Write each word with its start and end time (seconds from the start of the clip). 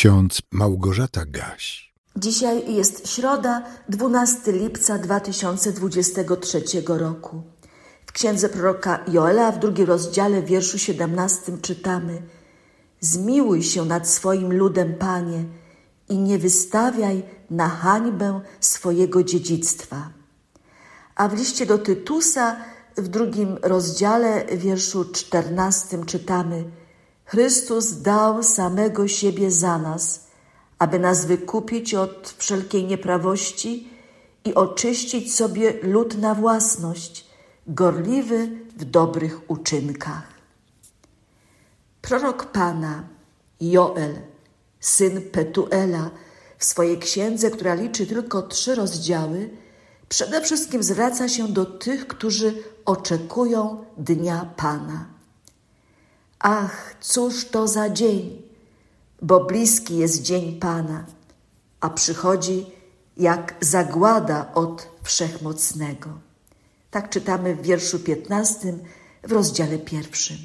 ksiądz 0.00 0.42
Małgorzata 0.50 1.24
Gaś. 1.26 1.92
Dzisiaj 2.16 2.74
jest 2.74 3.08
środa, 3.08 3.62
12 3.88 4.52
lipca 4.52 4.98
2023 4.98 6.62
roku. 6.86 7.42
W 8.06 8.12
księdze 8.12 8.48
proroka 8.48 9.04
Joela 9.08 9.52
w 9.52 9.58
drugim 9.58 9.86
rozdziale, 9.86 10.42
wierszu 10.42 10.78
17 10.78 11.58
czytamy: 11.62 12.22
Zmiłuj 13.00 13.62
się 13.62 13.84
nad 13.84 14.08
swoim 14.08 14.52
ludem, 14.52 14.94
panie, 14.94 15.44
i 16.08 16.18
nie 16.18 16.38
wystawiaj 16.38 17.22
na 17.50 17.68
hańbę 17.68 18.40
swojego 18.60 19.24
dziedzictwa. 19.24 20.10
A 21.14 21.28
w 21.28 21.38
liście 21.38 21.66
do 21.66 21.78
Tytusa 21.78 22.56
w 22.96 23.08
drugim 23.08 23.58
rozdziale, 23.62 24.46
wierszu 24.56 25.04
14 25.04 26.04
czytamy: 26.06 26.64
Chrystus 27.30 27.92
dał 27.92 28.42
samego 28.42 29.08
siebie 29.08 29.50
za 29.50 29.78
nas, 29.78 30.20
aby 30.78 30.98
nas 30.98 31.24
wykupić 31.24 31.94
od 31.94 32.34
wszelkiej 32.38 32.84
nieprawości 32.84 33.88
i 34.44 34.54
oczyścić 34.54 35.34
sobie 35.34 35.72
lud 35.82 36.18
na 36.18 36.34
własność, 36.34 37.26
gorliwy 37.66 38.48
w 38.76 38.84
dobrych 38.84 39.50
uczynkach. 39.50 40.22
Prorok 42.02 42.44
Pana, 42.44 43.04
Joel, 43.60 44.14
syn 44.80 45.22
Petuela, 45.22 46.10
w 46.58 46.64
swojej 46.64 46.98
księdze, 46.98 47.50
która 47.50 47.74
liczy 47.74 48.06
tylko 48.06 48.42
trzy 48.42 48.74
rozdziały, 48.74 49.50
przede 50.08 50.40
wszystkim 50.40 50.82
zwraca 50.82 51.28
się 51.28 51.48
do 51.48 51.66
tych, 51.66 52.06
którzy 52.06 52.62
oczekują 52.84 53.84
dnia 53.96 54.50
Pana. 54.56 55.19
Ach, 56.42 56.94
cóż 57.00 57.44
to 57.44 57.68
za 57.68 57.90
dzień, 57.90 58.42
bo 59.22 59.44
bliski 59.44 59.96
jest 59.96 60.22
dzień 60.22 60.60
Pana, 60.60 61.04
a 61.80 61.90
przychodzi 61.90 62.66
jak 63.16 63.54
zagłada 63.60 64.52
od 64.54 64.88
Wszechmocnego. 65.02 66.10
Tak 66.90 67.10
czytamy 67.10 67.56
w 67.56 67.62
wierszu 67.62 67.98
15 67.98 68.74
w 69.22 69.32
rozdziale 69.32 69.78
pierwszym. 69.78 70.36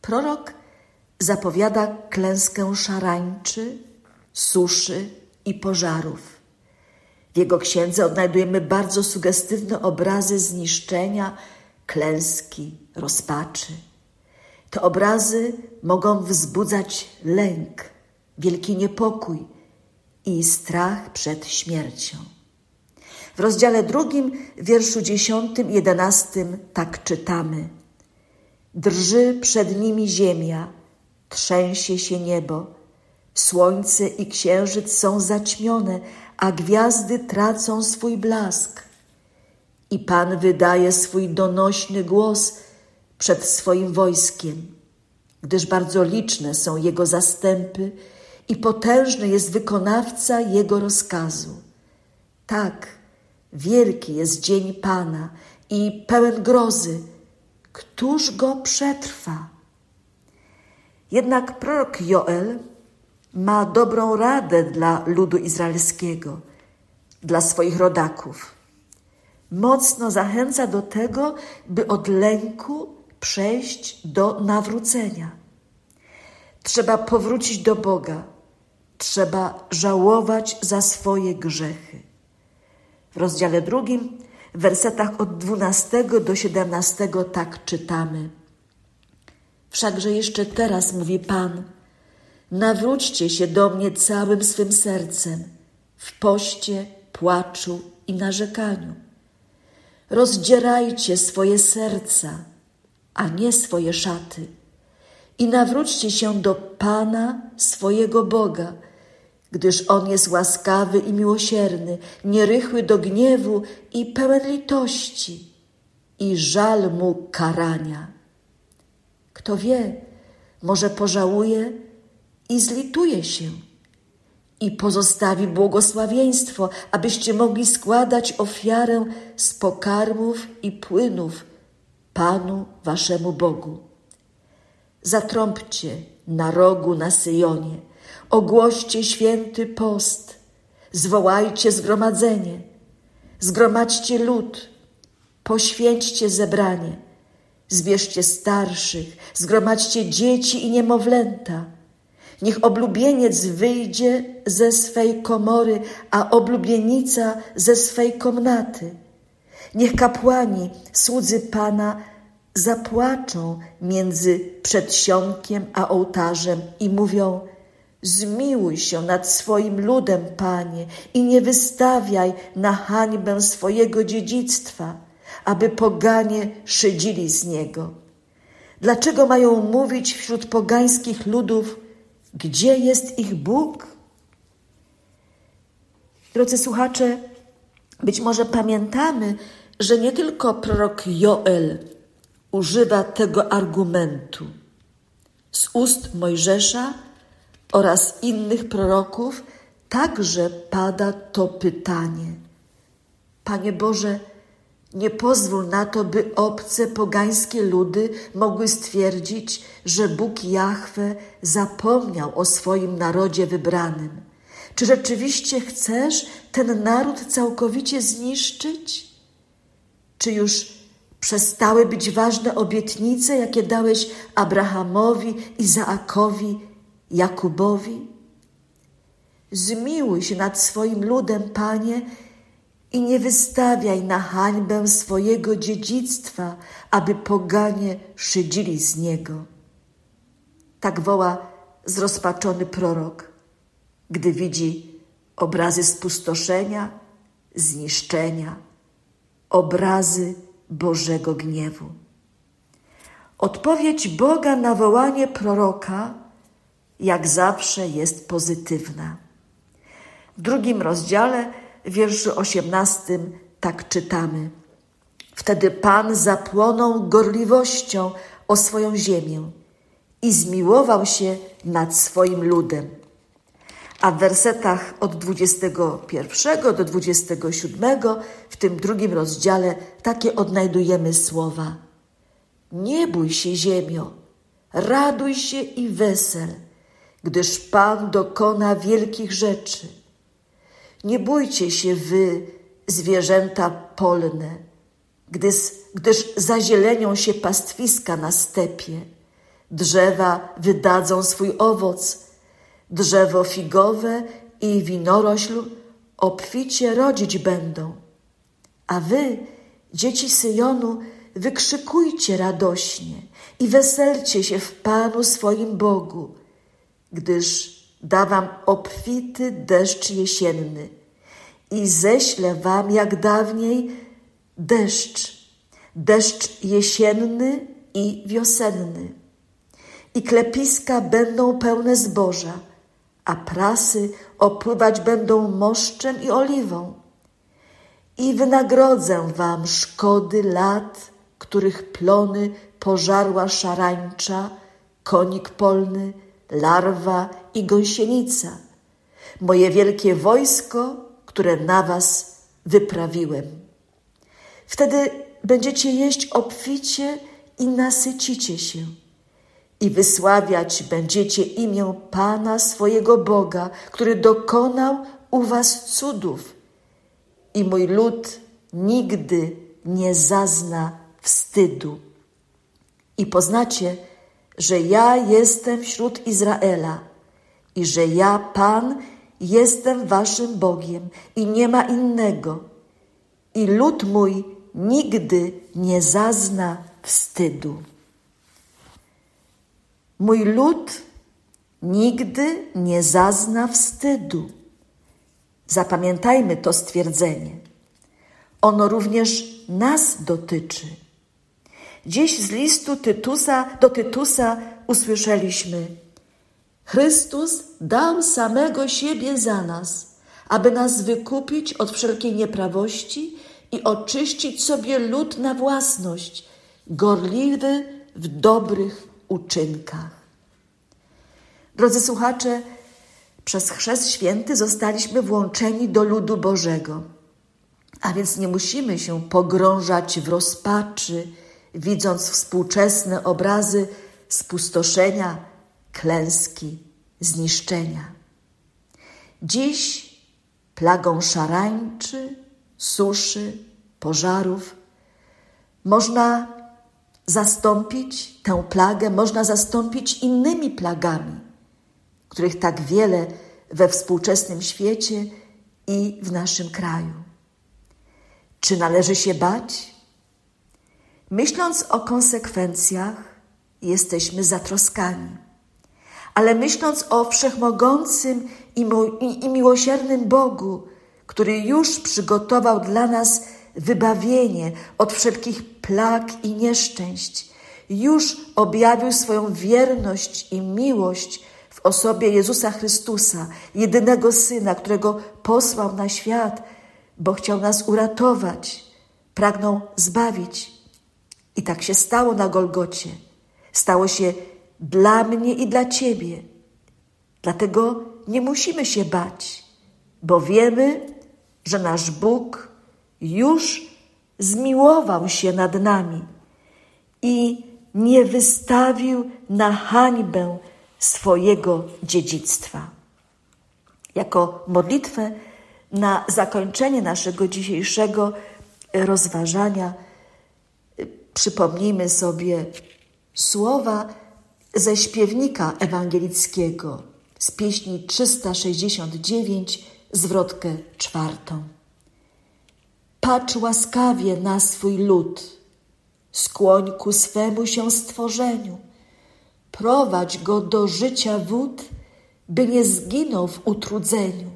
Prorok 0.00 0.54
zapowiada 1.18 1.96
klęskę 2.10 2.76
szarańczy, 2.76 3.78
suszy 4.32 5.10
i 5.44 5.54
pożarów. 5.54 6.20
W 7.34 7.38
jego 7.38 7.58
księdze 7.58 8.06
odnajdujemy 8.06 8.60
bardzo 8.60 9.02
sugestywne 9.02 9.82
obrazy 9.82 10.38
zniszczenia, 10.38 11.36
klęski, 11.86 12.76
rozpaczy. 12.94 13.72
Te 14.70 14.82
obrazy 14.82 15.52
mogą 15.82 16.20
wzbudzać 16.20 17.08
lęk, 17.24 17.84
wielki 18.38 18.76
niepokój 18.76 19.46
i 20.24 20.44
strach 20.44 21.12
przed 21.12 21.46
śmiercią. 21.46 22.16
W 23.36 23.40
rozdziale 23.40 23.82
drugim, 23.82 24.32
wierszu 24.56 25.02
dziesiątym, 25.02 25.70
jedenastym 25.70 26.58
tak 26.72 27.04
czytamy. 27.04 27.68
Drży 28.74 29.38
przed 29.40 29.80
nimi 29.80 30.08
ziemia, 30.08 30.72
trzęsie 31.28 31.98
się 31.98 32.20
niebo, 32.20 32.66
słońce 33.34 34.08
i 34.08 34.26
księżyc 34.26 34.92
są 34.92 35.20
zaćmione, 35.20 36.00
a 36.36 36.52
gwiazdy 36.52 37.18
tracą 37.18 37.82
swój 37.82 38.16
blask. 38.16 38.82
I 39.90 39.98
Pan 39.98 40.38
wydaje 40.38 40.92
swój 40.92 41.28
donośny 41.28 42.04
głos 42.04 42.54
przed 43.18 43.44
swoim 43.44 43.92
wojskiem, 43.92 44.66
gdyż 45.42 45.66
bardzo 45.66 46.02
liczne 46.02 46.54
są 46.54 46.76
Jego 46.76 47.06
zastępy 47.06 47.92
i 48.48 48.56
potężny 48.56 49.28
jest 49.28 49.50
wykonawca 49.50 50.40
Jego 50.40 50.80
rozkazu. 50.80 51.56
Tak, 52.46 52.86
wielki 53.52 54.14
jest 54.14 54.40
dzień 54.40 54.74
Pana 54.74 55.30
i 55.70 56.04
pełen 56.06 56.42
grozy. 56.42 56.98
Któż 57.72 58.36
go 58.36 58.56
przetrwa? 58.56 59.48
Jednak 61.10 61.58
prorok 61.58 62.00
Joel 62.00 62.58
ma 63.34 63.64
dobrą 63.64 64.16
radę 64.16 64.64
dla 64.64 65.04
ludu 65.06 65.36
izraelskiego, 65.36 66.40
dla 67.22 67.40
swoich 67.40 67.76
rodaków. 67.76 68.54
Mocno 69.50 70.10
zachęca 70.10 70.66
do 70.66 70.82
tego, 70.82 71.34
by 71.66 71.86
od 71.86 72.08
lęku 72.08 72.97
przejść 73.20 74.06
do 74.06 74.40
nawrócenia. 74.40 75.30
Trzeba 76.62 76.98
powrócić 76.98 77.58
do 77.58 77.76
Boga, 77.76 78.22
trzeba 78.98 79.66
żałować 79.70 80.56
za 80.60 80.80
swoje 80.80 81.34
grzechy. 81.34 82.02
W 83.10 83.16
rozdziale 83.16 83.62
drugim, 83.62 84.18
w 84.54 84.60
wersetach 84.60 85.20
od 85.20 85.38
12 85.38 86.04
do 86.04 86.34
17 86.34 87.08
tak 87.32 87.64
czytamy. 87.64 88.30
Wszakże 89.70 90.10
jeszcze 90.10 90.46
teraz 90.46 90.92
mówi 90.92 91.18
Pan, 91.18 91.62
Nawróćcie 92.50 93.30
się 93.30 93.46
do 93.46 93.70
mnie 93.70 93.92
całym 93.92 94.44
swym 94.44 94.72
sercem, 94.72 95.44
w 95.96 96.18
poście, 96.18 96.86
płaczu 97.12 97.80
i 98.06 98.14
narzekaniu. 98.14 98.94
Rozdzierajcie 100.10 101.16
swoje 101.16 101.58
serca, 101.58 102.38
a 103.18 103.28
nie 103.28 103.52
swoje 103.52 103.92
szaty, 103.92 104.46
i 105.38 105.46
nawróćcie 105.46 106.10
się 106.10 106.34
do 106.42 106.54
Pana 106.54 107.40
swojego 107.56 108.24
Boga, 108.24 108.72
gdyż 109.52 109.84
On 109.88 110.10
jest 110.10 110.28
łaskawy 110.28 110.98
i 110.98 111.12
miłosierny, 111.12 111.98
nierychły 112.24 112.82
do 112.82 112.98
gniewu 112.98 113.62
i 113.92 114.06
pełen 114.06 114.50
litości, 114.50 115.52
i 116.18 116.36
żal 116.36 116.92
mu 116.92 117.28
karania. 117.30 118.06
Kto 119.32 119.56
wie, 119.56 120.00
może 120.62 120.90
pożałuje, 120.90 121.72
i 122.48 122.60
zlituje 122.60 123.24
się 123.24 123.50
i 124.60 124.70
pozostawi 124.70 125.46
błogosławieństwo, 125.46 126.70
abyście 126.90 127.34
mogli 127.34 127.66
składać 127.66 128.34
ofiarę 128.38 129.04
z 129.36 129.54
pokarmów 129.54 130.46
i 130.62 130.72
płynów 130.72 131.47
Panu 132.18 132.64
waszemu 132.84 133.32
Bogu. 133.32 133.78
Zatrąbcie 135.02 135.96
na 136.28 136.50
rogu 136.50 136.94
na 136.94 137.10
Syjonie, 137.10 137.76
ogłoście 138.30 139.04
święty 139.04 139.66
post, 139.66 140.34
zwołajcie 140.92 141.72
zgromadzenie, 141.72 142.60
zgromadźcie 143.40 144.18
lud, 144.18 144.68
poświęćcie 145.44 146.30
zebranie, 146.30 146.96
zbierzcie 147.68 148.22
starszych, 148.22 149.16
zgromadźcie 149.34 150.10
dzieci 150.10 150.66
i 150.66 150.70
niemowlęta, 150.70 151.64
Niech 152.42 152.64
oblubieniec 152.64 153.46
wyjdzie 153.46 154.24
ze 154.46 154.72
swej 154.72 155.22
komory, 155.22 155.80
a 156.10 156.30
oblubienica 156.30 157.36
ze 157.56 157.76
swej 157.76 158.18
komnaty. 158.18 158.94
Niech 159.74 159.96
kapłani, 159.96 160.70
słudzy 160.92 161.40
Pana, 161.40 162.02
zapłaczą 162.54 163.58
między 163.82 164.40
przedsionkiem 164.62 165.66
a 165.72 165.88
ołtarzem 165.88 166.60
i 166.80 166.88
mówią: 166.90 167.40
Zmiłuj 168.02 168.76
się 168.76 169.02
nad 169.02 169.28
swoim 169.28 169.80
ludem, 169.80 170.24
Panie, 170.36 170.86
i 171.14 171.22
nie 171.22 171.40
wystawiaj 171.40 172.32
na 172.56 172.72
hańbę 172.72 173.40
swojego 173.40 174.04
dziedzictwa, 174.04 174.96
aby 175.44 175.68
poganie 175.68 176.50
szydzili 176.64 177.30
z 177.30 177.44
niego. 177.44 177.90
Dlaczego 178.80 179.26
mają 179.26 179.62
mówić 179.62 180.14
wśród 180.14 180.46
pogańskich 180.46 181.26
ludów, 181.26 181.76
gdzie 182.34 182.78
jest 182.78 183.18
ich 183.18 183.34
Bóg? 183.34 183.86
Drodzy 186.34 186.58
słuchacze, 186.58 187.18
być 188.02 188.20
może 188.20 188.44
pamiętamy, 188.44 189.34
że 189.80 189.98
nie 189.98 190.12
tylko 190.12 190.54
prorok 190.54 191.02
Joel 191.06 191.78
używa 192.50 193.04
tego 193.04 193.52
argumentu. 193.52 194.44
Z 195.52 195.68
ust 195.72 196.14
Mojżesza 196.14 196.94
oraz 197.72 198.22
innych 198.22 198.68
proroków 198.68 199.42
także 199.88 200.50
pada 200.50 201.12
to 201.12 201.48
pytanie. 201.48 202.32
Panie 203.44 203.72
Boże, 203.72 204.20
nie 204.94 205.10
pozwól 205.10 205.68
na 205.68 205.86
to, 205.86 206.04
by 206.04 206.34
obce 206.34 206.86
pogańskie 206.86 207.62
ludy 207.62 208.10
mogły 208.34 208.68
stwierdzić, 208.68 209.64
że 209.84 210.08
Bóg 210.08 210.44
Jahwe 210.44 211.14
zapomniał 211.42 212.38
o 212.38 212.44
swoim 212.44 212.98
narodzie 212.98 213.46
wybranym. 213.46 214.27
Czy 214.78 214.86
rzeczywiście 214.86 215.60
chcesz 215.60 216.26
ten 216.52 216.82
naród 216.82 217.20
całkowicie 217.20 218.02
zniszczyć? 218.02 219.08
Czy 220.18 220.32
już 220.32 220.72
przestały 221.20 221.86
być 221.86 222.10
ważne 222.10 222.54
obietnice, 222.54 223.36
jakie 223.36 223.62
dałeś 223.62 224.10
Abrahamowi, 224.34 225.34
Izaakowi 225.58 226.60
Jakubowi? 227.10 228.06
Zmiłuj 229.52 230.22
się 230.22 230.36
nad 230.36 230.60
swoim 230.60 231.04
ludem, 231.04 231.42
Panie, 231.50 232.02
i 232.92 233.00
nie 233.00 233.18
wystawiaj 233.18 234.04
na 234.04 234.18
hańbę 234.18 234.88
swojego 234.88 235.56
dziedzictwa, 235.56 236.56
aby 236.90 237.14
poganie 237.14 237.96
szydzili 238.16 238.80
z 238.80 238.96
niego. 238.96 239.44
Tak 240.80 241.00
woła 241.00 241.46
zrozpaczony 241.84 242.66
prorok, 242.66 243.37
gdy 244.10 244.32
widzi 244.32 245.00
obrazy 245.36 245.84
spustoszenia, 245.84 246.90
zniszczenia, 247.54 248.56
obrazy 249.50 250.34
Bożego 250.70 251.34
gniewu. 251.34 251.84
Odpowiedź 253.38 254.08
Boga 254.08 254.56
na 254.56 254.74
wołanie 254.74 255.28
proroka, 255.28 256.14
jak 257.00 257.26
zawsze, 257.26 257.88
jest 257.88 258.28
pozytywna. 258.28 259.16
W 260.38 260.42
drugim 260.42 260.82
rozdziale, 260.82 261.52
w 261.84 261.92
wierszu 261.92 262.38
osiemnastym, 262.38 263.38
tak 263.60 263.88
czytamy. 263.88 264.50
Wtedy 265.34 265.70
Pan 265.70 266.14
zapłonął 266.14 267.08
gorliwością 267.08 268.10
o 268.48 268.56
swoją 268.56 268.96
ziemię 268.96 269.50
i 270.22 270.32
zmiłował 270.32 271.06
się 271.06 271.36
nad 271.64 271.96
swoim 271.96 272.44
ludem. 272.44 272.97
A 274.00 274.10
w 274.10 274.18
wersetach 274.18 274.94
od 275.00 275.16
21 275.16 276.76
do 276.76 276.84
27 276.84 278.00
w 278.48 278.56
tym 278.56 278.76
drugim 278.76 279.12
rozdziale 279.12 279.74
takie 280.02 280.34
odnajdujemy 280.34 281.14
słowa. 281.14 281.76
Nie 282.72 283.08
bój 283.08 283.30
się 283.30 283.56
ziemio, 283.56 284.10
raduj 284.72 285.34
się 285.34 285.60
i 285.60 285.88
wesel, 285.88 286.48
gdyż 287.24 287.58
Pan 287.58 288.10
dokona 288.10 288.76
wielkich 288.76 289.32
rzeczy. 289.32 289.86
Nie 291.04 291.18
bójcie 291.18 291.70
się 291.70 291.94
wy, 291.94 292.46
zwierzęta 292.86 293.70
polne, 293.96 294.56
gdyż, 295.30 295.56
gdyż 295.94 296.34
zazielenią 296.36 297.14
się 297.14 297.34
pastwiska 297.34 298.16
na 298.16 298.32
stepie. 298.32 299.00
Drzewa 299.70 300.54
wydadzą 300.56 301.22
swój 301.22 301.54
owoc, 301.58 302.27
drzewo 302.90 303.44
figowe 303.44 304.22
i 304.60 304.82
winorośl 304.82 305.64
obficie 306.16 306.94
rodzić 306.94 307.38
będą. 307.38 307.92
A 308.86 309.00
wy, 309.00 309.38
dzieci 309.94 310.30
Syjonu, 310.30 311.00
wykrzykujcie 311.36 312.36
radośnie 312.36 313.14
i 313.60 313.68
weselcie 313.68 314.44
się 314.44 314.58
w 314.58 314.74
Panu 314.74 315.24
swoim 315.24 315.76
Bogu, 315.76 316.34
gdyż 317.12 317.78
da 318.02 318.26
wam 318.26 318.48
obfity 318.66 319.50
deszcz 319.50 320.10
jesienny 320.10 320.88
i 321.70 321.88
ześlę 321.88 322.54
wam 322.54 322.90
jak 322.90 323.20
dawniej 323.20 323.90
deszcz, 324.58 325.48
deszcz 325.96 326.64
jesienny 326.64 327.66
i 327.94 328.24
wiosenny. 328.26 329.12
I 330.14 330.22
klepiska 330.22 331.00
będą 331.00 331.58
pełne 331.58 331.96
zboża, 331.96 332.58
a 333.28 333.36
prasy 333.36 334.10
opływać 334.38 335.00
będą 335.00 335.48
moszczem 335.48 336.22
i 336.22 336.30
oliwą. 336.30 336.94
I 338.18 338.34
wynagrodzę 338.34 339.32
wam 339.34 339.66
szkody 339.66 340.42
lat, 340.42 341.10
których 341.38 341.92
plony 341.92 342.50
pożarła 342.80 343.48
szarańcza, 343.48 344.50
konik 345.02 345.48
polny, 345.48 346.12
larwa 346.50 347.28
i 347.54 347.64
gąsienica, 347.64 348.58
moje 349.40 349.70
wielkie 349.70 350.14
wojsko, 350.14 350.96
które 351.26 351.56
na 351.56 351.82
was 351.82 352.36
wyprawiłem. 352.66 353.44
Wtedy 354.66 355.10
będziecie 355.44 355.90
jeść 355.90 356.26
obficie 356.26 357.18
i 357.58 357.66
nasycicie 357.66 358.58
się 358.58 358.78
i 359.80 359.90
wysławiać 359.90 360.82
będziecie 360.82 361.42
imię 361.42 361.94
Pana 362.10 362.58
swojego 362.58 363.18
Boga, 363.18 363.70
który 363.90 364.16
dokonał 364.16 364.96
u 365.30 365.42
was 365.42 365.84
cudów. 365.84 366.54
I 367.54 367.64
mój 367.64 367.86
lud 367.86 368.40
nigdy 368.72 369.56
nie 369.84 370.14
zazna 370.14 370.92
wstydu. 371.20 371.98
I 373.18 373.26
poznacie, 373.26 373.96
że 374.58 374.80
ja 374.80 375.16
jestem 375.16 375.82
wśród 375.82 376.26
Izraela 376.26 376.98
i 377.76 377.86
że 377.86 378.06
ja, 378.06 378.38
Pan, 378.54 379.02
jestem 379.40 380.06
waszym 380.06 380.58
Bogiem 380.58 381.08
i 381.36 381.46
nie 381.46 381.68
ma 381.68 381.82
innego. 381.82 382.58
I 383.54 383.66
lud 383.66 384.04
mój 384.04 384.44
nigdy 384.74 385.52
nie 385.74 386.02
zazna 386.02 386.76
wstydu. 387.02 387.82
Mój 390.18 390.44
lud 390.44 390.92
nigdy 391.82 392.66
nie 392.74 393.02
zazna 393.02 393.66
wstydu. 393.66 394.48
Zapamiętajmy 395.66 396.56
to 396.56 396.72
stwierdzenie. 396.72 397.50
Ono 398.62 398.88
również 398.88 399.44
nas 399.68 400.24
dotyczy. 400.24 400.86
Dziś 402.06 402.38
z 402.40 402.50
listu 402.50 402.96
Tytusa 402.96 403.68
do 403.80 403.90
Tytusa 403.90 404.56
usłyszeliśmy: 404.86 405.86
Chrystus 406.84 407.64
dał 407.80 408.22
samego 408.22 408.88
siebie 408.88 409.38
za 409.38 409.62
nas, 409.62 410.14
aby 410.48 410.70
nas 410.70 411.02
wykupić 411.02 411.72
od 411.72 411.90
wszelkiej 411.90 412.34
nieprawości 412.34 413.36
i 413.72 413.84
oczyścić 413.84 414.64
sobie 414.64 414.98
lud 414.98 415.38
na 415.38 415.54
własność, 415.54 416.44
gorliwy 416.86 417.84
w 418.16 418.28
dobrych 418.28 419.08
uczynkach. 419.28 420.10
Drodzy 421.76 422.00
słuchacze, 422.00 422.62
przez 423.44 423.70
Chrzest 423.70 424.10
Święty 424.10 424.56
zostaliśmy 424.56 425.22
włączeni 425.22 425.88
do 425.88 426.04
ludu 426.04 426.36
Bożego, 426.36 427.02
a 428.00 428.12
więc 428.12 428.36
nie 428.36 428.48
musimy 428.48 428.98
się 428.98 429.22
pogrążać 429.22 430.20
w 430.20 430.28
rozpaczy, 430.28 431.26
widząc 431.74 432.30
współczesne 432.30 433.24
obrazy 433.24 433.88
spustoszenia, 434.28 435.44
klęski, 435.92 436.78
zniszczenia. 437.20 438.12
Dziś 439.42 440.08
plagą 440.74 441.20
szarańczy, 441.20 442.36
suszy, 442.76 443.58
pożarów 444.00 444.74
można 445.84 446.57
zastąpić 447.28 448.42
tę 448.42 448.64
plagę, 448.70 449.10
można 449.10 449.44
zastąpić 449.44 450.18
innymi 450.18 450.70
plagami, 450.70 451.40
których 452.28 452.58
tak 452.58 452.80
wiele 452.80 453.26
we 453.70 453.88
współczesnym 453.88 454.62
świecie 454.62 455.24
i 455.86 456.18
w 456.22 456.32
naszym 456.32 456.70
kraju. 456.70 457.12
Czy 458.60 458.76
należy 458.76 459.14
się 459.14 459.34
bać? 459.34 459.94
Myśląc 461.30 461.82
o 461.82 462.00
konsekwencjach, 462.00 463.14
jesteśmy 463.82 464.44
zatroskani. 464.44 465.36
Ale 466.34 466.54
myśląc 466.54 467.04
o 467.10 467.24
wszechmogącym 467.24 468.48
i, 468.76 469.48
miłosiernym 469.48 470.28
Bogu, 470.28 470.82
który 471.26 471.58
już 471.58 472.00
przygotował 472.00 472.80
dla 472.80 473.06
nas 473.06 473.42
wybawienie 473.78 474.72
od 474.98 475.12
wszelkich 475.12 475.80
plag 475.80 476.44
i 476.44 476.54
nieszczęść, 476.54 477.48
już 477.90 478.36
objawił 478.56 479.12
swoją 479.12 479.52
wierność 479.52 480.52
i 480.52 480.60
miłość 480.60 481.42
w 481.70 481.86
osobie 481.86 482.28
Jezusa 482.28 482.70
Chrystusa, 482.70 483.46
jedynego 483.74 484.32
Syna, 484.32 484.74
którego 484.74 485.18
posłał 485.42 485.96
na 485.96 486.08
świat, 486.08 486.62
bo 487.18 487.32
chciał 487.32 487.60
nas 487.60 487.88
uratować, 487.88 488.84
pragnął 489.34 489.80
zbawić. 489.96 490.72
I 491.56 491.62
tak 491.62 491.82
się 491.82 491.94
stało 491.94 492.34
na 492.34 492.48
Golgocie. 492.48 493.10
Stało 493.72 494.08
się 494.08 494.32
dla 494.80 495.24
mnie 495.24 495.52
i 495.52 495.68
dla 495.68 495.84
Ciebie. 495.84 496.42
Dlatego 497.42 498.04
nie 498.28 498.40
musimy 498.40 498.86
się 498.86 499.04
bać, 499.04 499.64
bo 500.22 500.40
wiemy, 500.40 501.06
że 501.64 501.78
nasz 501.78 502.10
Bóg 502.10 502.67
już 503.20 503.82
zmiłował 504.38 505.28
się 505.28 505.52
nad 505.52 505.82
nami 505.82 506.20
i 507.22 507.64
nie 507.94 508.24
wystawił 508.24 509.30
na 509.50 509.72
hańbę 509.72 510.58
swojego 510.98 511.84
dziedzictwa. 512.02 512.90
Jako 514.14 514.64
modlitwę 514.68 515.32
na 515.92 516.24
zakończenie 516.28 517.02
naszego 517.02 517.48
dzisiejszego 517.48 518.32
rozważania 518.92 519.94
przypomnijmy 521.34 522.08
sobie 522.08 522.64
słowa 523.34 524.08
ze 524.74 524.96
śpiewnika 524.96 525.72
ewangelickiego 525.78 527.02
z 527.38 527.50
pieśni 527.50 528.02
369, 528.06 529.84
zwrotkę 530.12 530.76
czwartą. 530.96 531.62
Patrz 533.28 533.56
łaskawie 533.56 534.36
na 534.36 534.60
swój 534.60 534.96
lud, 534.96 535.42
skłoń 536.32 536.92
ku 536.98 537.12
swemu 537.12 537.66
się 537.66 537.90
stworzeniu, 537.90 538.78
prowadź 539.72 540.42
go 540.42 540.60
do 540.60 540.88
życia 540.88 541.38
wód, 541.38 541.82
by 542.48 542.68
nie 542.68 542.84
zginął 542.84 543.48
w 543.48 543.60
utrudzeniu. 543.64 544.50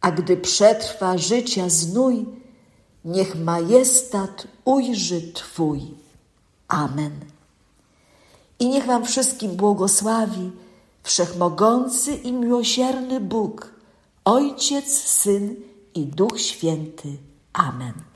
A 0.00 0.10
gdy 0.10 0.36
przetrwa 0.36 1.18
życia 1.18 1.68
znój, 1.68 2.26
niech 3.04 3.34
majestat 3.36 4.46
ujrzy 4.64 5.32
Twój. 5.32 5.80
Amen. 6.68 7.20
I 8.58 8.68
niech 8.68 8.86
Wam 8.86 9.04
wszystkim 9.04 9.56
błogosławi 9.56 10.50
Wszechmogący 11.02 12.14
i 12.14 12.32
miłosierny 12.32 13.20
Bóg, 13.20 13.74
Ojciec, 14.24 14.92
Syn 14.92 15.56
i 15.94 16.06
Duch 16.06 16.40
Święty. 16.40 17.31
Amen. 17.54 18.04